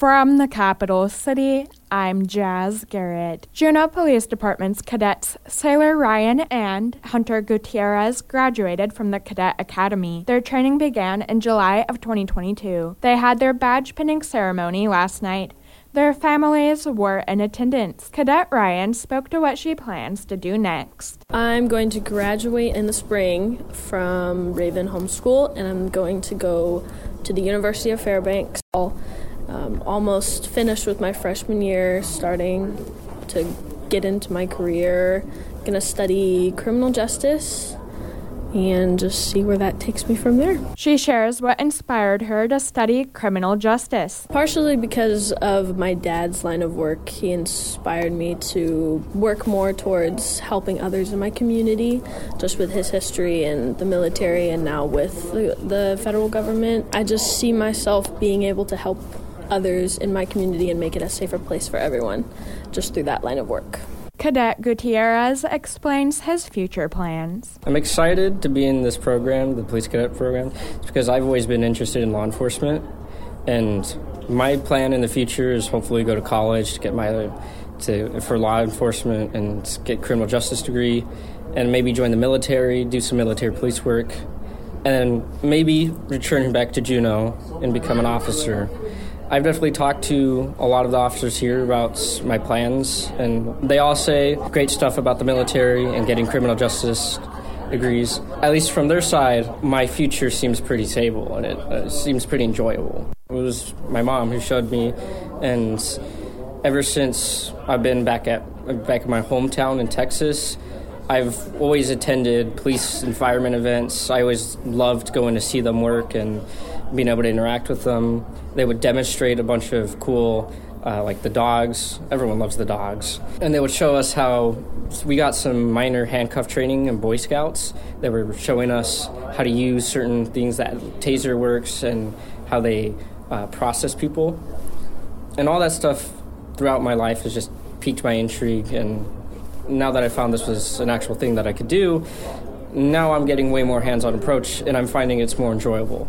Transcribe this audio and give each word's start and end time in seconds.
From 0.00 0.38
the 0.38 0.48
capital 0.48 1.10
city, 1.10 1.66
I'm 1.90 2.26
Jazz 2.26 2.86
Garrett. 2.88 3.46
Juneau 3.52 3.86
Police 3.86 4.26
Department's 4.26 4.80
cadets 4.80 5.36
Saylor 5.46 5.94
Ryan 5.94 6.40
and 6.50 6.98
Hunter 7.04 7.42
Gutierrez 7.42 8.22
graduated 8.22 8.94
from 8.94 9.10
the 9.10 9.20
Cadet 9.20 9.56
Academy. 9.58 10.24
Their 10.26 10.40
training 10.40 10.78
began 10.78 11.20
in 11.20 11.42
July 11.42 11.84
of 11.86 12.00
2022. 12.00 12.96
They 13.02 13.18
had 13.18 13.40
their 13.40 13.52
badge 13.52 13.94
pinning 13.94 14.22
ceremony 14.22 14.88
last 14.88 15.20
night. 15.20 15.52
Their 15.92 16.14
families 16.14 16.86
were 16.86 17.18
in 17.28 17.42
attendance. 17.42 18.08
Cadet 18.10 18.48
Ryan 18.50 18.94
spoke 18.94 19.28
to 19.28 19.38
what 19.38 19.58
she 19.58 19.74
plans 19.74 20.24
to 20.24 20.36
do 20.38 20.56
next. 20.56 21.26
I'm 21.28 21.68
going 21.68 21.90
to 21.90 22.00
graduate 22.00 22.74
in 22.74 22.86
the 22.86 22.94
spring 22.94 23.58
from 23.70 24.54
Raven 24.54 24.88
Homeschool 24.88 25.54
and 25.58 25.68
I'm 25.68 25.90
going 25.90 26.22
to 26.22 26.34
go 26.34 26.88
to 27.24 27.34
the 27.34 27.42
University 27.42 27.90
of 27.90 28.00
Fairbanks. 28.00 28.62
I'll 28.72 28.96
um, 29.50 29.82
almost 29.84 30.48
finished 30.48 30.86
with 30.86 31.00
my 31.00 31.12
freshman 31.12 31.60
year, 31.60 32.02
starting 32.02 32.76
to 33.28 33.46
get 33.88 34.04
into 34.04 34.32
my 34.32 34.46
career. 34.46 35.24
Gonna 35.64 35.80
study 35.80 36.52
criminal 36.52 36.90
justice 36.90 37.76
and 38.54 38.98
just 38.98 39.30
see 39.30 39.44
where 39.44 39.58
that 39.58 39.78
takes 39.78 40.08
me 40.08 40.16
from 40.16 40.36
there. 40.38 40.58
She 40.76 40.96
shares 40.96 41.40
what 41.40 41.60
inspired 41.60 42.22
her 42.22 42.48
to 42.48 42.58
study 42.58 43.04
criminal 43.04 43.56
justice. 43.56 44.26
Partially 44.30 44.76
because 44.76 45.32
of 45.32 45.76
my 45.78 45.94
dad's 45.94 46.42
line 46.42 46.62
of 46.62 46.74
work, 46.74 47.08
he 47.08 47.30
inspired 47.30 48.12
me 48.12 48.34
to 48.36 49.04
work 49.14 49.46
more 49.46 49.72
towards 49.72 50.40
helping 50.40 50.80
others 50.80 51.12
in 51.12 51.18
my 51.18 51.30
community, 51.30 52.02
just 52.38 52.58
with 52.58 52.72
his 52.72 52.90
history 52.90 53.44
in 53.44 53.76
the 53.76 53.84
military 53.84 54.50
and 54.50 54.64
now 54.64 54.84
with 54.84 55.32
the, 55.32 55.56
the 55.62 56.00
federal 56.02 56.28
government. 56.28 56.86
I 56.92 57.04
just 57.04 57.38
see 57.38 57.52
myself 57.52 58.18
being 58.18 58.42
able 58.42 58.64
to 58.66 58.76
help 58.76 58.98
others 59.50 59.98
in 59.98 60.12
my 60.12 60.24
community 60.24 60.70
and 60.70 60.80
make 60.80 60.96
it 60.96 61.02
a 61.02 61.08
safer 61.08 61.38
place 61.38 61.68
for 61.68 61.76
everyone 61.76 62.24
just 62.72 62.94
through 62.94 63.04
that 63.04 63.24
line 63.24 63.38
of 63.38 63.48
work. 63.48 63.80
Cadet 64.18 64.60
Gutierrez 64.60 65.44
explains 65.44 66.20
his 66.20 66.46
future 66.46 66.90
plans. 66.90 67.58
I'm 67.64 67.76
excited 67.76 68.42
to 68.42 68.50
be 68.50 68.66
in 68.66 68.82
this 68.82 68.98
program, 68.98 69.56
the 69.56 69.62
police 69.62 69.88
cadet 69.88 70.14
program, 70.14 70.52
because 70.86 71.08
I've 71.08 71.24
always 71.24 71.46
been 71.46 71.64
interested 71.64 72.02
in 72.02 72.12
law 72.12 72.24
enforcement. 72.24 72.84
And 73.46 73.96
my 74.28 74.58
plan 74.58 74.92
in 74.92 75.00
the 75.00 75.08
future 75.08 75.52
is 75.52 75.66
hopefully 75.68 76.04
go 76.04 76.14
to 76.14 76.20
college 76.20 76.74
to 76.74 76.80
get 76.80 76.94
my 76.94 77.30
to 77.80 78.20
for 78.20 78.38
law 78.38 78.60
enforcement 78.60 79.34
and 79.34 79.78
get 79.84 80.02
criminal 80.02 80.28
justice 80.28 80.60
degree 80.60 81.04
and 81.56 81.72
maybe 81.72 81.92
join 81.92 82.10
the 82.10 82.16
military, 82.16 82.84
do 82.84 83.00
some 83.00 83.16
military 83.16 83.52
police 83.52 83.84
work, 83.84 84.12
and 84.84 85.24
maybe 85.42 85.88
return 86.08 86.52
back 86.52 86.72
to 86.72 86.80
Juneau 86.80 87.36
and 87.62 87.72
become 87.72 87.98
an 87.98 88.06
officer. 88.06 88.68
I've 89.32 89.44
definitely 89.44 89.70
talked 89.70 90.02
to 90.06 90.52
a 90.58 90.66
lot 90.66 90.86
of 90.86 90.90
the 90.90 90.96
officers 90.96 91.38
here 91.38 91.62
about 91.62 92.20
my 92.24 92.36
plans, 92.36 93.12
and 93.16 93.68
they 93.68 93.78
all 93.78 93.94
say 93.94 94.34
great 94.50 94.70
stuff 94.70 94.98
about 94.98 95.20
the 95.20 95.24
military 95.24 95.84
and 95.84 96.04
getting 96.04 96.26
criminal 96.26 96.56
justice 96.56 97.20
degrees. 97.70 98.18
At 98.42 98.50
least 98.50 98.72
from 98.72 98.88
their 98.88 99.00
side, 99.00 99.62
my 99.62 99.86
future 99.86 100.30
seems 100.30 100.60
pretty 100.60 100.84
stable 100.84 101.36
and 101.36 101.46
it 101.46 101.56
uh, 101.56 101.88
seems 101.88 102.26
pretty 102.26 102.42
enjoyable. 102.42 103.08
It 103.28 103.34
was 103.34 103.72
my 103.88 104.02
mom 104.02 104.32
who 104.32 104.40
showed 104.40 104.68
me, 104.68 104.92
and 105.40 105.80
ever 106.64 106.82
since 106.82 107.52
I've 107.68 107.84
been 107.84 108.04
back 108.04 108.26
at 108.26 108.42
back 108.84 109.02
in 109.02 109.10
my 109.10 109.22
hometown 109.22 109.78
in 109.78 109.86
Texas, 109.86 110.58
I've 111.08 111.60
always 111.60 111.90
attended 111.90 112.56
police 112.56 113.04
and 113.04 113.16
firemen 113.16 113.54
events. 113.54 114.10
I 114.10 114.22
always 114.22 114.56
loved 114.64 115.12
going 115.12 115.36
to 115.36 115.40
see 115.40 115.60
them 115.60 115.82
work 115.82 116.16
and 116.16 116.44
being 116.94 117.08
able 117.08 117.22
to 117.22 117.28
interact 117.28 117.68
with 117.68 117.84
them. 117.84 118.24
They 118.54 118.64
would 118.64 118.80
demonstrate 118.80 119.38
a 119.38 119.42
bunch 119.42 119.72
of 119.72 120.00
cool, 120.00 120.52
uh, 120.84 121.02
like 121.04 121.22
the 121.22 121.30
dogs. 121.30 122.00
Everyone 122.10 122.38
loves 122.38 122.56
the 122.56 122.64
dogs. 122.64 123.20
And 123.40 123.54
they 123.54 123.60
would 123.60 123.70
show 123.70 123.96
us 123.96 124.12
how 124.12 124.56
we 125.04 125.16
got 125.16 125.34
some 125.34 125.70
minor 125.70 126.04
handcuff 126.04 126.48
training 126.48 126.86
in 126.86 126.98
Boy 126.98 127.16
Scouts. 127.16 127.72
They 128.00 128.08
were 128.08 128.34
showing 128.34 128.70
us 128.70 129.06
how 129.36 129.44
to 129.44 129.50
use 129.50 129.86
certain 129.86 130.26
things 130.26 130.56
that 130.56 130.74
Taser 131.00 131.38
works 131.38 131.82
and 131.82 132.14
how 132.48 132.60
they 132.60 132.94
uh, 133.30 133.46
process 133.46 133.94
people. 133.94 134.38
And 135.38 135.48
all 135.48 135.60
that 135.60 135.72
stuff 135.72 136.10
throughout 136.56 136.82
my 136.82 136.94
life 136.94 137.22
has 137.22 137.34
just 137.34 137.50
piqued 137.80 138.02
my 138.02 138.12
intrigue. 138.12 138.72
And 138.72 139.06
now 139.68 139.92
that 139.92 140.02
I 140.02 140.08
found 140.08 140.34
this 140.34 140.46
was 140.46 140.80
an 140.80 140.90
actual 140.90 141.14
thing 141.14 141.36
that 141.36 141.46
I 141.46 141.52
could 141.52 141.68
do, 141.68 142.04
now 142.72 143.12
I'm 143.12 143.26
getting 143.26 143.50
way 143.50 143.62
more 143.62 143.80
hands 143.80 144.04
on 144.04 144.14
approach 144.14 144.60
and 144.60 144.76
I'm 144.76 144.86
finding 144.86 145.20
it's 145.20 145.38
more 145.38 145.52
enjoyable. 145.52 146.08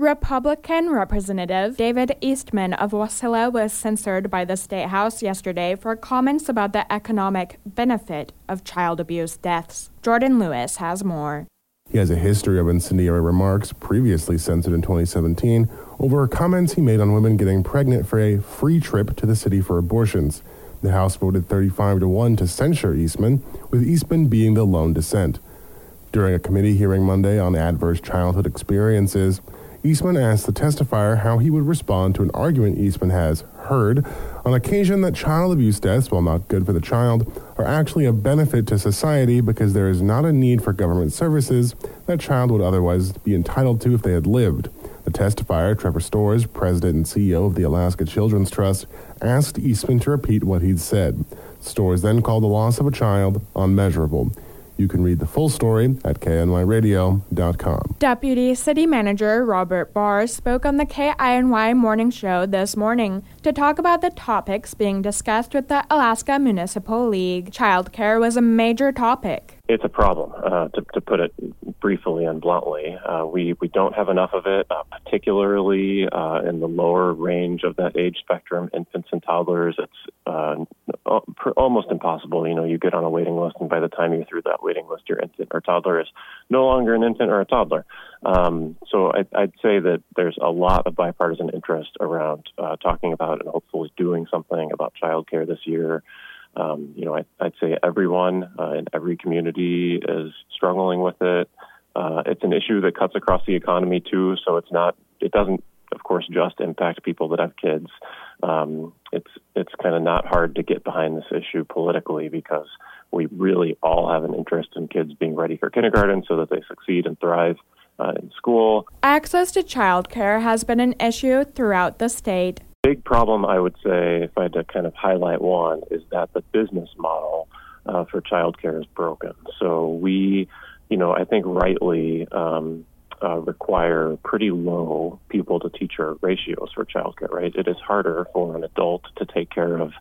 Republican 0.00 0.90
Representative 0.90 1.76
David 1.76 2.16
Eastman 2.20 2.72
of 2.72 2.90
Wasilla 2.90 3.52
was 3.52 3.72
censured 3.72 4.28
by 4.28 4.44
the 4.44 4.56
State 4.56 4.88
House 4.88 5.22
yesterday 5.22 5.76
for 5.76 5.94
comments 5.94 6.48
about 6.48 6.72
the 6.72 6.92
economic 6.92 7.60
benefit 7.64 8.32
of 8.48 8.64
child 8.64 8.98
abuse 8.98 9.36
deaths. 9.36 9.90
Jordan 10.02 10.40
Lewis 10.40 10.78
has 10.78 11.04
more. 11.04 11.46
He 11.88 11.98
has 11.98 12.10
a 12.10 12.16
history 12.16 12.58
of 12.58 12.68
incendiary 12.68 13.20
remarks, 13.20 13.72
previously 13.72 14.36
censured 14.36 14.72
in 14.72 14.82
2017, 14.82 15.70
over 16.00 16.26
comments 16.26 16.72
he 16.72 16.80
made 16.80 16.98
on 16.98 17.12
women 17.12 17.36
getting 17.36 17.62
pregnant 17.62 18.04
for 18.04 18.18
a 18.18 18.38
free 18.38 18.80
trip 18.80 19.14
to 19.14 19.26
the 19.26 19.36
city 19.36 19.60
for 19.60 19.78
abortions. 19.78 20.42
The 20.82 20.90
House 20.90 21.14
voted 21.14 21.46
35 21.46 22.00
to 22.00 22.08
1 22.08 22.34
to 22.38 22.48
censure 22.48 22.96
Eastman, 22.96 23.44
with 23.70 23.86
Eastman 23.86 24.26
being 24.26 24.54
the 24.54 24.64
lone 24.64 24.92
dissent. 24.92 25.38
During 26.10 26.34
a 26.34 26.40
committee 26.40 26.76
hearing 26.76 27.04
Monday 27.04 27.38
on 27.38 27.54
adverse 27.54 28.00
childhood 28.00 28.46
experiences, 28.46 29.40
Eastman 29.86 30.16
asked 30.16 30.46
the 30.46 30.52
testifier 30.52 31.18
how 31.18 31.36
he 31.36 31.50
would 31.50 31.66
respond 31.66 32.14
to 32.14 32.22
an 32.22 32.30
argument 32.32 32.78
Eastman 32.78 33.10
has 33.10 33.42
heard 33.64 34.02
on 34.42 34.54
occasion 34.54 35.02
that 35.02 35.14
child 35.14 35.52
abuse 35.52 35.78
deaths, 35.78 36.10
while 36.10 36.22
not 36.22 36.48
good 36.48 36.64
for 36.64 36.72
the 36.72 36.80
child, 36.80 37.30
are 37.58 37.66
actually 37.66 38.06
a 38.06 38.12
benefit 38.12 38.66
to 38.66 38.78
society 38.78 39.42
because 39.42 39.74
there 39.74 39.90
is 39.90 40.00
not 40.00 40.24
a 40.24 40.32
need 40.32 40.64
for 40.64 40.72
government 40.72 41.12
services 41.12 41.74
that 42.06 42.18
child 42.18 42.50
would 42.50 42.62
otherwise 42.62 43.12
be 43.12 43.34
entitled 43.34 43.78
to 43.82 43.92
if 43.92 44.00
they 44.00 44.12
had 44.12 44.26
lived. 44.26 44.70
The 45.04 45.10
testifier, 45.10 45.78
Trevor 45.78 46.00
Storrs, 46.00 46.46
president 46.46 46.94
and 46.94 47.04
CEO 47.04 47.46
of 47.46 47.54
the 47.54 47.64
Alaska 47.64 48.06
Children's 48.06 48.50
Trust, 48.50 48.86
asked 49.20 49.58
Eastman 49.58 49.98
to 50.00 50.10
repeat 50.10 50.44
what 50.44 50.62
he'd 50.62 50.80
said. 50.80 51.26
Storrs 51.60 52.00
then 52.00 52.22
called 52.22 52.42
the 52.42 52.46
loss 52.46 52.80
of 52.80 52.86
a 52.86 52.90
child 52.90 53.44
unmeasurable. 53.54 54.32
You 54.76 54.88
can 54.88 55.04
read 55.04 55.20
the 55.20 55.26
full 55.26 55.48
story 55.48 55.96
at 56.04 56.20
KINYRadio.com. 56.20 57.96
Deputy 58.00 58.54
City 58.56 58.86
Manager 58.86 59.44
Robert 59.44 59.94
Barr 59.94 60.26
spoke 60.26 60.66
on 60.66 60.78
the 60.78 60.84
KINY 60.84 61.74
Morning 61.74 62.10
Show 62.10 62.44
this 62.44 62.76
morning 62.76 63.22
to 63.42 63.52
talk 63.52 63.78
about 63.78 64.00
the 64.00 64.10
topics 64.10 64.74
being 64.74 65.00
discussed 65.00 65.54
with 65.54 65.68
the 65.68 65.86
Alaska 65.90 66.40
Municipal 66.40 67.08
League. 67.08 67.52
Childcare 67.52 68.18
was 68.18 68.36
a 68.36 68.40
major 68.40 68.90
topic. 68.90 69.60
It's 69.68 69.84
a 69.84 69.88
problem, 69.88 70.32
uh, 70.44 70.68
to, 70.68 70.84
to 70.92 71.00
put 71.00 71.20
it 71.20 71.32
briefly 71.80 72.24
and 72.26 72.40
bluntly. 72.40 72.96
Uh, 72.96 73.24
we 73.24 73.54
we 73.60 73.68
don't 73.68 73.94
have 73.94 74.10
enough 74.10 74.30
of 74.34 74.44
it, 74.46 74.66
uh, 74.70 74.82
particularly 74.90 76.06
uh, 76.10 76.42
in 76.42 76.60
the 76.60 76.68
lower 76.68 77.14
range 77.14 77.62
of 77.62 77.76
that 77.76 77.96
age 77.96 78.16
spectrum, 78.18 78.68
infants 78.74 79.08
and 79.12 79.22
toddlers. 79.22 79.76
It's 79.78 80.14
uh, 80.26 80.56
almost 81.04 81.88
impossible. 81.90 82.46
You 82.48 82.54
know, 82.54 82.64
you 82.64 82.78
get 82.78 82.94
on 82.94 83.04
a 83.04 83.10
waiting 83.10 83.36
list, 83.36 83.56
and 83.60 83.68
by 83.68 83.80
the 83.80 83.88
time 83.88 84.12
you're 84.12 84.24
through 84.24 84.42
that 84.42 84.62
waiting 84.62 84.88
list, 84.88 85.08
your 85.08 85.18
infant 85.18 85.48
or 85.52 85.60
toddler 85.60 86.00
is 86.00 86.08
no 86.50 86.64
longer 86.66 86.94
an 86.94 87.02
infant 87.02 87.30
or 87.30 87.40
a 87.40 87.44
toddler. 87.44 87.84
Um, 88.24 88.76
so 88.90 89.12
I, 89.12 89.24
I'd 89.34 89.52
say 89.62 89.80
that 89.80 90.02
there's 90.16 90.36
a 90.40 90.50
lot 90.50 90.86
of 90.86 90.94
bipartisan 90.94 91.50
interest 91.50 91.90
around 92.00 92.48
uh, 92.58 92.76
talking 92.76 93.12
about 93.12 93.40
and 93.40 93.48
hopefully 93.48 93.92
doing 93.96 94.26
something 94.30 94.70
about 94.72 94.94
childcare 95.02 95.46
this 95.46 95.60
year. 95.64 96.02
Um, 96.56 96.94
you 96.96 97.04
know, 97.04 97.16
I, 97.16 97.24
would 97.40 97.54
say 97.60 97.76
everyone 97.82 98.48
uh, 98.58 98.72
in 98.74 98.86
every 98.92 99.16
community 99.16 99.96
is 99.96 100.32
struggling 100.54 101.00
with 101.00 101.20
it. 101.20 101.50
Uh, 101.96 102.22
it's 102.26 102.42
an 102.42 102.52
issue 102.52 102.80
that 102.80 102.96
cuts 102.96 103.14
across 103.14 103.42
the 103.46 103.54
economy 103.54 104.00
too, 104.00 104.36
so 104.44 104.56
it's 104.56 104.70
not. 104.72 104.96
It 105.20 105.32
doesn't, 105.32 105.62
of 105.94 106.02
course, 106.02 106.26
just 106.30 106.60
impact 106.60 107.02
people 107.02 107.28
that 107.28 107.40
have 107.40 107.56
kids. 107.56 107.86
Um, 108.42 108.92
it's 109.12 109.30
it's 109.54 109.72
kind 109.82 109.94
of 109.94 110.02
not 110.02 110.26
hard 110.26 110.56
to 110.56 110.62
get 110.62 110.84
behind 110.84 111.16
this 111.16 111.24
issue 111.30 111.64
politically 111.64 112.28
because 112.28 112.66
we 113.10 113.26
really 113.26 113.78
all 113.82 114.10
have 114.10 114.24
an 114.24 114.34
interest 114.34 114.70
in 114.76 114.88
kids 114.88 115.12
being 115.14 115.34
ready 115.34 115.56
for 115.56 115.70
kindergarten 115.70 116.24
so 116.26 116.36
that 116.36 116.50
they 116.50 116.62
succeed 116.68 117.06
and 117.06 117.18
thrive 117.20 117.56
uh, 117.98 118.12
in 118.20 118.30
school. 118.36 118.86
Access 119.02 119.52
to 119.52 119.62
childcare 119.62 120.42
has 120.42 120.64
been 120.64 120.80
an 120.80 120.94
issue 121.00 121.44
throughout 121.44 121.98
the 121.98 122.08
state. 122.08 122.60
Big 122.82 123.04
problem, 123.04 123.46
I 123.46 123.58
would 123.60 123.76
say, 123.84 124.24
if 124.24 124.36
I 124.36 124.42
had 124.42 124.52
to 124.54 124.64
kind 124.64 124.86
of 124.86 124.94
highlight 124.94 125.40
one, 125.40 125.82
is 125.90 126.02
that 126.10 126.32
the 126.34 126.42
business 126.52 126.90
model 126.98 127.48
uh, 127.86 128.04
for 128.04 128.20
childcare 128.20 128.78
is 128.80 128.86
broken. 128.86 129.32
So 129.58 129.88
we 129.88 130.48
you 130.88 130.96
know, 130.96 131.12
I 131.12 131.24
think 131.24 131.44
rightly 131.46 132.28
um, 132.30 132.84
uh, 133.24 133.38
require 133.38 134.16
pretty 134.22 134.50
low 134.50 135.18
people 135.28 135.58
to 135.60 135.70
teacher 135.70 136.16
ratios 136.20 136.70
for 136.74 136.84
childcare, 136.84 137.30
right? 137.30 137.54
It 137.54 137.66
is 137.66 137.76
harder 137.78 138.26
for 138.32 138.56
an 138.56 138.64
adult 138.64 139.02
to 139.16 139.24
take 139.24 139.50
care 139.50 139.78
of, 139.78 139.92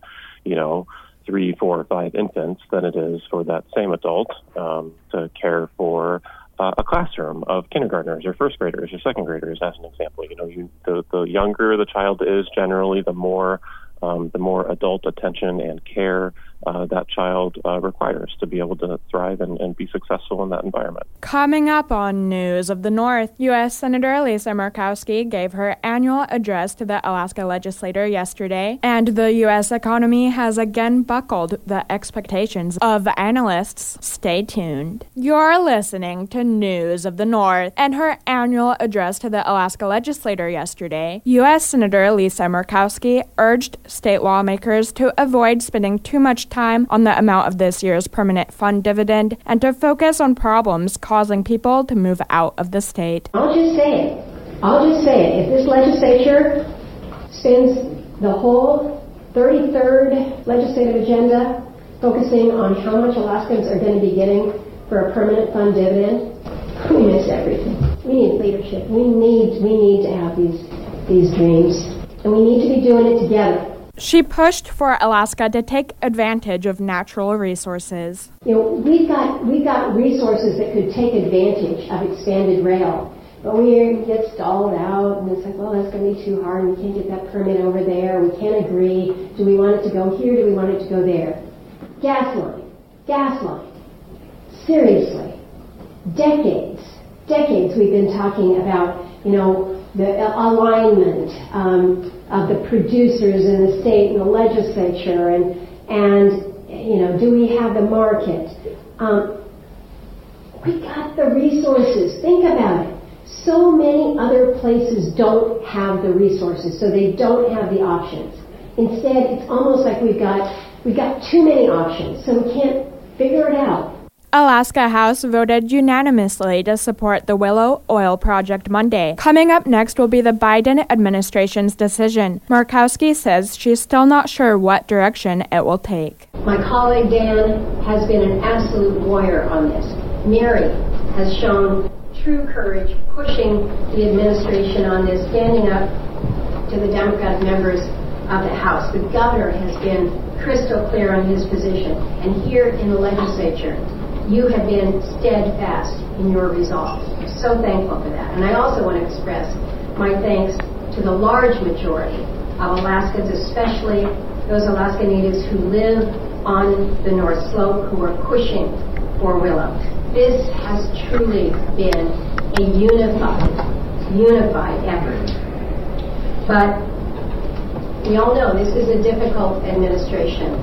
you 0.43 0.55
know, 0.55 0.87
three, 1.25 1.55
four, 1.55 1.83
five 1.85 2.15
infants 2.15 2.61
than 2.69 2.83
it 2.83 2.95
is 2.95 3.21
for 3.29 3.43
that 3.45 3.63
same 3.75 3.93
adult 3.93 4.31
um, 4.57 4.93
to 5.11 5.29
care 5.39 5.69
for 5.77 6.21
uh, 6.59 6.73
a 6.77 6.83
classroom 6.83 7.43
of 7.47 7.69
kindergartners 7.69 8.25
or 8.25 8.33
first 8.33 8.59
graders 8.59 8.91
or 8.93 8.99
second 8.99 9.25
graders, 9.25 9.59
as 9.61 9.73
an 9.79 9.85
example. 9.85 10.25
You 10.29 10.35
know, 10.35 10.45
you, 10.45 10.69
the 10.85 11.03
the 11.11 11.21
younger 11.21 11.77
the 11.77 11.85
child 11.85 12.21
is, 12.25 12.45
generally, 12.53 13.01
the 13.01 13.13
more 13.13 13.61
um, 14.01 14.29
the 14.33 14.39
more 14.39 14.69
adult 14.69 15.05
attention 15.05 15.61
and 15.61 15.83
care 15.85 16.33
uh, 16.65 16.85
that 16.87 17.07
child 17.07 17.57
uh, 17.65 17.79
requires 17.79 18.35
to 18.39 18.47
be 18.47 18.59
able 18.59 18.75
to 18.77 18.99
thrive 19.09 19.41
and, 19.41 19.59
and, 19.59 19.75
be 19.75 19.87
successful 19.87 20.43
in 20.43 20.49
that 20.49 20.63
environment. 20.63 21.05
Coming 21.21 21.67
up 21.67 21.91
on 21.91 22.29
News 22.29 22.69
of 22.69 22.83
the 22.83 22.91
North, 22.91 23.31
U.S. 23.39 23.75
Senator 23.75 24.21
Lisa 24.21 24.51
Murkowski 24.51 25.27
gave 25.27 25.53
her 25.53 25.77
annual 25.83 26.25
address 26.29 26.75
to 26.75 26.85
the 26.85 27.01
Alaska 27.07 27.45
legislature 27.45 28.05
yesterday, 28.05 28.79
and 28.83 29.09
the 29.09 29.33
U.S. 29.33 29.71
economy 29.71 30.29
has 30.29 30.57
again 30.57 31.01
buckled 31.01 31.59
the 31.65 31.91
expectations 31.91 32.77
of 32.81 33.07
analysts. 33.17 33.97
Stay 34.05 34.43
tuned. 34.43 35.05
You're 35.15 35.59
listening 35.59 36.27
to 36.27 36.43
News 36.43 37.05
of 37.05 37.17
the 37.17 37.25
North 37.25 37.73
and 37.75 37.95
her 37.95 38.19
annual 38.27 38.75
address 38.79 39.17
to 39.19 39.29
the 39.29 39.49
Alaska 39.49 39.87
legislature 39.87 40.49
yesterday. 40.49 41.21
U.S. 41.25 41.65
Senator 41.65 42.11
Lisa 42.11 42.43
Murkowski 42.43 43.27
urged 43.37 43.77
state 43.87 44.21
lawmakers 44.21 44.91
to 44.93 45.13
avoid 45.21 45.61
spending 45.61 45.99
too 45.99 46.19
much 46.19 46.49
time 46.53 46.85
on 46.89 47.03
the 47.03 47.17
amount 47.17 47.47
of 47.47 47.57
this 47.57 47.81
year's 47.81 48.07
permanent 48.07 48.53
fund 48.53 48.83
dividend 48.83 49.35
and 49.45 49.59
to 49.61 49.73
focus 49.73 50.21
on 50.21 50.35
problems 50.35 50.97
causing 50.97 51.43
people 51.43 51.83
to 51.83 51.95
move 51.95 52.21
out 52.29 52.53
of 52.57 52.71
the 52.71 52.81
state. 52.81 53.29
I'll 53.33 53.53
just 53.53 53.75
say 53.75 54.13
it. 54.13 54.33
I'll 54.61 54.87
just 54.87 55.03
say 55.03 55.17
it. 55.17 55.31
If 55.41 55.47
this 55.57 55.67
legislature 55.67 56.63
spends 57.33 57.75
the 58.21 58.31
whole 58.31 59.03
33rd 59.33 60.45
legislative 60.45 61.01
agenda 61.01 61.65
focusing 61.99 62.51
on 62.51 62.77
how 62.85 63.01
much 63.01 63.17
Alaskans 63.17 63.67
are 63.67 63.79
going 63.79 63.97
to 63.99 64.05
be 64.05 64.13
getting 64.13 64.53
for 64.87 65.09
a 65.09 65.13
permanent 65.13 65.51
fund 65.51 65.73
dividend, 65.73 66.37
we 66.93 67.01
miss 67.09 67.27
everything. 67.33 67.75
We 68.05 68.13
need 68.13 68.33
leadership. 68.37 68.87
We 68.89 69.03
need 69.07 69.63
we 69.63 69.73
need 69.73 70.03
to 70.05 70.11
have 70.13 70.37
these 70.37 70.61
these 71.07 71.33
dreams, 71.33 71.75
and 72.23 72.31
we 72.31 72.43
need 72.43 72.67
to 72.67 72.69
be 72.75 72.79
doing 72.83 73.07
it 73.15 73.23
together. 73.23 73.72
She 73.97 74.23
pushed 74.23 74.69
for 74.69 74.97
Alaska 74.99 75.49
to 75.49 75.61
take 75.61 75.93
advantage 76.01 76.65
of 76.65 76.79
natural 76.79 77.37
resources. 77.37 78.31
You 78.43 78.55
know, 78.55 78.81
we've 78.83 79.07
got 79.07 79.45
we've 79.45 79.63
got 79.63 79.93
resources 79.93 80.57
that 80.57 80.73
could 80.73 80.89
take 80.89 81.13
advantage 81.13 81.87
of 81.93 82.01
expanded 82.09 82.65
rail, 82.65 83.13
but 83.43 83.55
we 83.55 84.01
get 84.07 84.33
stalled 84.33 84.73
out, 84.73 85.21
and 85.21 85.29
it's 85.29 85.45
like, 85.45 85.53
well, 85.53 85.77
that's 85.77 85.93
going 85.93 86.09
to 86.09 86.19
be 86.19 86.25
too 86.25 86.41
hard. 86.41 86.65
We 86.65 86.75
can't 86.75 86.95
get 86.95 87.07
that 87.09 87.31
permit 87.31 87.61
over 87.61 87.85
there. 87.85 88.19
We 88.19 88.33
can't 88.41 88.65
agree. 88.65 89.29
Do 89.37 89.45
we 89.45 89.61
want 89.61 89.77
it 89.77 89.87
to 89.89 89.93
go 89.93 90.17
here? 90.17 90.41
Do 90.41 90.45
we 90.47 90.53
want 90.53 90.73
it 90.73 90.81
to 90.81 90.89
go 90.89 91.05
there? 91.05 91.37
Gas 92.01 92.33
line, 92.35 92.73
gas 93.05 93.43
line. 93.45 93.69
Seriously, 94.65 95.37
decades, 96.17 96.81
decades 97.29 97.77
we've 97.77 97.93
been 97.93 98.09
talking 98.17 98.57
about, 98.57 99.05
you 99.23 99.37
know, 99.37 99.72
the 99.95 100.27
alignment. 100.35 101.31
Um, 101.53 102.13
of 102.33 102.49
the 102.49 102.65
producers 102.67 103.45
in 103.45 103.67
the 103.69 103.81
state 103.81 104.09
and 104.09 104.19
the 104.19 104.25
legislature 104.25 105.29
and 105.29 105.53
and 105.85 106.41
you 106.65 106.97
know 106.97 107.13
do 107.19 107.29
we 107.29 107.55
have 107.55 107.75
the 107.75 107.85
market? 107.85 108.49
Um, 108.97 109.45
we 110.65 110.81
got 110.81 111.15
the 111.15 111.29
resources. 111.29 112.21
Think 112.21 112.45
about 112.45 112.87
it. 112.87 112.97
So 113.45 113.71
many 113.71 114.17
other 114.17 114.57
places 114.59 115.13
don't 115.13 115.63
have 115.63 116.01
the 116.01 116.09
resources 116.09 116.79
so 116.79 116.89
they 116.89 117.13
don't 117.13 117.53
have 117.53 117.69
the 117.69 117.81
options. 117.81 118.33
Instead 118.77 119.29
it's 119.29 119.45
almost 119.47 119.85
like 119.85 120.01
we've 120.01 120.19
got 120.19 120.49
we've 120.83 120.97
got 120.97 121.21
too 121.29 121.45
many 121.45 121.69
options 121.69 122.25
so 122.25 122.33
we 122.33 122.49
can't 122.49 122.89
figure 123.15 123.47
it 123.47 123.55
out 123.55 123.92
Alaska 124.35 124.89
House 124.89 125.23
voted 125.23 125.71
unanimously 125.71 126.63
to 126.63 126.75
support 126.75 127.27
the 127.27 127.35
Willow 127.35 127.83
Oil 127.87 128.17
Project 128.17 128.67
Monday. 128.67 129.13
Coming 129.15 129.51
up 129.51 129.67
next 129.67 129.99
will 129.99 130.07
be 130.07 130.21
the 130.21 130.31
Biden 130.31 130.83
administration's 130.89 131.75
decision. 131.75 132.41
Murkowski 132.49 133.15
says 133.15 133.55
she's 133.55 133.79
still 133.79 134.07
not 134.07 134.27
sure 134.27 134.57
what 134.57 134.87
direction 134.87 135.43
it 135.51 135.63
will 135.63 135.77
take. 135.77 136.33
My 136.33 136.57
colleague 136.57 137.11
Dan 137.11 137.61
has 137.83 138.07
been 138.07 138.23
an 138.23 138.43
absolute 138.43 138.99
warrior 139.01 139.43
on 139.43 139.69
this. 139.69 139.85
Mary 140.25 140.73
has 141.13 141.37
shown 141.37 141.93
true 142.23 142.49
courage 142.51 142.89
pushing 143.13 143.69
the 143.93 144.09
administration 144.09 144.85
on 144.85 145.05
this, 145.05 145.21
standing 145.29 145.69
up 145.69 145.85
to 146.73 146.79
the 146.79 146.87
Democratic 146.87 147.45
members 147.45 147.81
of 148.33 148.49
the 148.49 148.55
House. 148.57 148.91
The 148.97 149.05
governor 149.13 149.51
has 149.51 149.77
been 149.85 150.09
crystal 150.41 150.89
clear 150.89 151.13
on 151.13 151.29
his 151.29 151.45
position. 151.45 151.93
And 152.25 152.41
here 152.49 152.69
in 152.69 152.89
the 152.89 152.97
legislature, 152.97 153.77
you 154.31 154.47
have 154.47 154.63
been 154.67 155.03
steadfast 155.19 155.99
in 156.19 156.31
your 156.31 156.49
resolve. 156.53 157.03
I'm 157.19 157.27
so 157.27 157.59
thankful 157.59 157.99
for 157.99 158.09
that. 158.09 158.31
And 158.35 158.43
I 158.45 158.55
also 158.55 158.85
want 158.85 159.01
to 159.01 159.03
express 159.03 159.51
my 159.99 160.15
thanks 160.23 160.55
to 160.95 161.03
the 161.03 161.11
large 161.11 161.59
majority 161.59 162.23
of 162.61 162.79
Alaskans, 162.79 163.27
especially 163.33 164.07
those 164.47 164.63
Alaska 164.63 165.03
Natives 165.03 165.43
who 165.51 165.59
live 165.67 166.07
on 166.47 166.95
the 167.03 167.11
North 167.11 167.39
Slope 167.51 167.91
who 167.91 168.03
are 168.03 168.15
pushing 168.27 168.71
for 169.19 169.39
Willow. 169.39 169.75
This 170.15 170.47
has 170.63 170.87
truly 171.09 171.51
been 171.75 172.07
a 172.55 172.63
unified, 172.63 173.51
unified 174.13 174.79
effort. 174.87 175.27
But 176.47 176.79
we 178.07 178.17
all 178.17 178.35
know 178.35 178.53
this 178.53 178.75
is 178.75 178.87
a 178.87 179.01
difficult 179.01 179.63
administration 179.63 180.55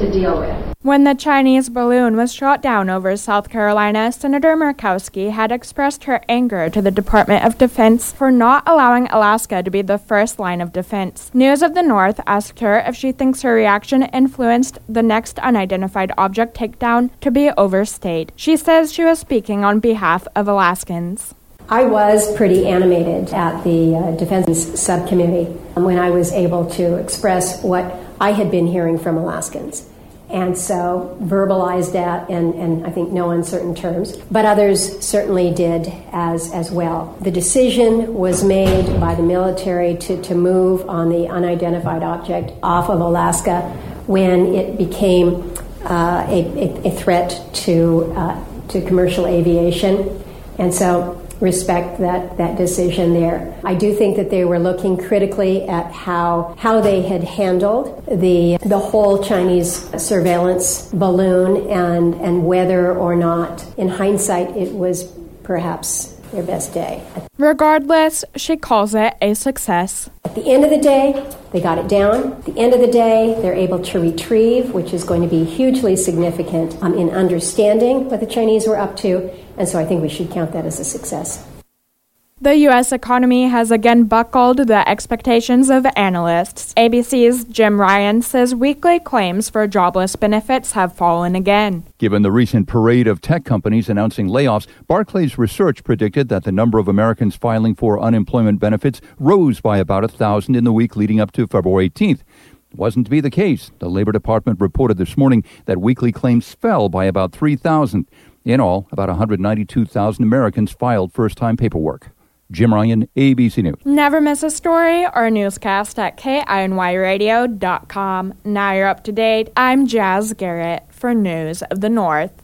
to 0.00 0.10
deal 0.10 0.40
with. 0.40 0.67
When 0.82 1.02
the 1.02 1.14
Chinese 1.14 1.68
balloon 1.68 2.16
was 2.16 2.32
shot 2.32 2.62
down 2.62 2.88
over 2.88 3.16
South 3.16 3.50
Carolina, 3.50 4.12
Senator 4.12 4.56
Murkowski 4.56 5.32
had 5.32 5.50
expressed 5.50 6.04
her 6.04 6.22
anger 6.28 6.70
to 6.70 6.80
the 6.80 6.92
Department 6.92 7.44
of 7.44 7.58
Defense 7.58 8.12
for 8.12 8.30
not 8.30 8.62
allowing 8.64 9.08
Alaska 9.08 9.60
to 9.60 9.72
be 9.72 9.82
the 9.82 9.98
first 9.98 10.38
line 10.38 10.60
of 10.60 10.72
defense. 10.72 11.32
News 11.34 11.62
of 11.62 11.74
the 11.74 11.82
North 11.82 12.20
asked 12.28 12.60
her 12.60 12.78
if 12.78 12.94
she 12.94 13.10
thinks 13.10 13.42
her 13.42 13.52
reaction 13.54 14.04
influenced 14.04 14.78
the 14.88 15.02
next 15.02 15.40
unidentified 15.40 16.12
object 16.16 16.56
takedown 16.56 17.10
to 17.22 17.32
be 17.32 17.50
overstayed. 17.58 18.30
She 18.36 18.56
says 18.56 18.92
she 18.92 19.02
was 19.02 19.18
speaking 19.18 19.64
on 19.64 19.80
behalf 19.80 20.28
of 20.36 20.46
Alaskans. 20.46 21.34
I 21.68 21.86
was 21.86 22.36
pretty 22.36 22.68
animated 22.68 23.34
at 23.34 23.64
the 23.64 23.96
uh, 23.96 24.10
Defense 24.12 24.80
Subcommittee 24.80 25.50
when 25.74 25.98
I 25.98 26.10
was 26.10 26.30
able 26.30 26.70
to 26.70 26.98
express 26.98 27.64
what 27.64 27.96
I 28.20 28.30
had 28.30 28.52
been 28.52 28.68
hearing 28.68 28.96
from 28.96 29.16
Alaskans 29.16 29.84
and 30.30 30.56
so 30.58 31.16
verbalized 31.22 31.92
that 31.92 32.28
in, 32.28 32.52
in, 32.54 32.84
I 32.84 32.90
think 32.90 33.10
no 33.10 33.30
uncertain 33.30 33.74
terms. 33.74 34.16
But 34.30 34.44
others 34.44 35.00
certainly 35.00 35.52
did 35.54 35.92
as 36.12 36.52
as 36.52 36.70
well. 36.70 37.16
The 37.20 37.30
decision 37.30 38.14
was 38.14 38.44
made 38.44 39.00
by 39.00 39.14
the 39.14 39.22
military 39.22 39.96
to, 39.96 40.20
to 40.22 40.34
move 40.34 40.88
on 40.88 41.08
the 41.08 41.28
unidentified 41.28 42.02
object 42.02 42.52
off 42.62 42.90
of 42.90 43.00
Alaska 43.00 43.62
when 44.06 44.54
it 44.54 44.76
became 44.76 45.54
uh, 45.84 46.26
a, 46.28 46.88
a, 46.88 46.90
threat 46.90 47.40
to 47.52 48.12
uh, 48.16 48.44
to 48.68 48.82
commercial 48.82 49.26
aviation, 49.26 50.22
and 50.58 50.74
so 50.74 51.22
respect 51.40 52.00
that, 52.00 52.36
that 52.38 52.56
decision 52.56 53.14
there. 53.14 53.54
I 53.64 53.74
do 53.74 53.94
think 53.94 54.16
that 54.16 54.30
they 54.30 54.44
were 54.44 54.58
looking 54.58 54.96
critically 54.96 55.68
at 55.68 55.92
how 55.92 56.56
how 56.58 56.80
they 56.80 57.02
had 57.02 57.22
handled 57.24 58.04
the 58.06 58.58
the 58.64 58.78
whole 58.78 59.22
Chinese 59.22 59.88
surveillance 60.02 60.90
balloon 60.92 61.68
and 61.70 62.14
and 62.14 62.46
whether 62.46 62.96
or 62.96 63.14
not 63.14 63.64
in 63.76 63.88
hindsight 63.88 64.56
it 64.56 64.72
was 64.72 65.04
perhaps 65.42 66.14
their 66.32 66.42
best 66.42 66.74
day. 66.74 67.02
Regardless, 67.38 68.24
she 68.36 68.56
calls 68.56 68.94
it 68.94 69.14
a 69.22 69.34
success. 69.34 70.10
At 70.24 70.34
the 70.34 70.44
end 70.44 70.64
of 70.64 70.70
the 70.70 70.78
day, 70.78 71.26
they 71.52 71.60
got 71.60 71.78
it 71.78 71.88
down. 71.88 72.32
At 72.32 72.44
the 72.44 72.58
end 72.58 72.74
of 72.74 72.80
the 72.80 72.90
day, 72.90 73.38
they're 73.40 73.54
able 73.54 73.82
to 73.84 73.98
retrieve, 73.98 74.72
which 74.72 74.92
is 74.92 75.04
going 75.04 75.22
to 75.22 75.28
be 75.28 75.44
hugely 75.44 75.96
significant 75.96 76.76
um, 76.82 76.94
in 76.94 77.10
understanding 77.10 78.10
what 78.10 78.20
the 78.20 78.26
Chinese 78.26 78.66
were 78.66 78.78
up 78.78 78.96
to 78.98 79.30
and 79.58 79.68
so 79.68 79.78
I 79.78 79.84
think 79.84 80.02
we 80.02 80.08
should 80.08 80.30
count 80.30 80.52
that 80.52 80.64
as 80.64 80.80
a 80.80 80.84
success. 80.84 81.44
The 82.40 82.54
U.S. 82.54 82.92
economy 82.92 83.48
has 83.48 83.72
again 83.72 84.04
buckled 84.04 84.58
the 84.68 84.88
expectations 84.88 85.70
of 85.70 85.84
analysts. 85.96 86.72
ABC's 86.74 87.42
Jim 87.42 87.80
Ryan 87.80 88.22
says 88.22 88.54
weekly 88.54 89.00
claims 89.00 89.50
for 89.50 89.66
jobless 89.66 90.14
benefits 90.14 90.70
have 90.72 90.92
fallen 90.92 91.34
again. 91.34 91.82
Given 91.98 92.22
the 92.22 92.30
recent 92.30 92.68
parade 92.68 93.08
of 93.08 93.20
tech 93.20 93.44
companies 93.44 93.88
announcing 93.88 94.28
layoffs, 94.28 94.68
Barclays 94.86 95.36
research 95.36 95.82
predicted 95.82 96.28
that 96.28 96.44
the 96.44 96.52
number 96.52 96.78
of 96.78 96.86
Americans 96.86 97.34
filing 97.34 97.74
for 97.74 97.98
unemployment 97.98 98.60
benefits 98.60 99.00
rose 99.18 99.60
by 99.60 99.78
about 99.78 100.04
a 100.04 100.08
thousand 100.08 100.54
in 100.54 100.62
the 100.62 100.72
week 100.72 100.94
leading 100.94 101.18
up 101.18 101.32
to 101.32 101.48
February 101.48 101.90
18th. 101.90 102.20
It 102.70 102.76
wasn't 102.76 103.06
to 103.06 103.10
be 103.10 103.20
the 103.20 103.30
case. 103.30 103.72
The 103.80 103.90
Labor 103.90 104.12
Department 104.12 104.60
reported 104.60 104.96
this 104.96 105.16
morning 105.16 105.42
that 105.64 105.80
weekly 105.80 106.12
claims 106.12 106.54
fell 106.54 106.88
by 106.88 107.06
about 107.06 107.32
3,000. 107.32 108.06
In 108.48 108.60
all, 108.60 108.88
about 108.90 109.08
192,000 109.10 110.24
Americans 110.24 110.72
filed 110.72 111.12
first 111.12 111.36
time 111.36 111.58
paperwork. 111.58 112.12
Jim 112.50 112.72
Ryan, 112.72 113.06
ABC 113.14 113.62
News. 113.62 113.76
Never 113.84 114.22
miss 114.22 114.42
a 114.42 114.48
story 114.48 115.04
or 115.04 115.26
a 115.26 115.30
newscast 115.30 115.98
at 115.98 116.16
KINYradio.com. 116.16 118.34
Now 118.44 118.72
you're 118.72 118.88
up 118.88 119.04
to 119.04 119.12
date. 119.12 119.50
I'm 119.54 119.86
Jazz 119.86 120.32
Garrett 120.32 120.84
for 120.88 121.12
News 121.12 121.60
of 121.64 121.82
the 121.82 121.90
North. 121.90 122.37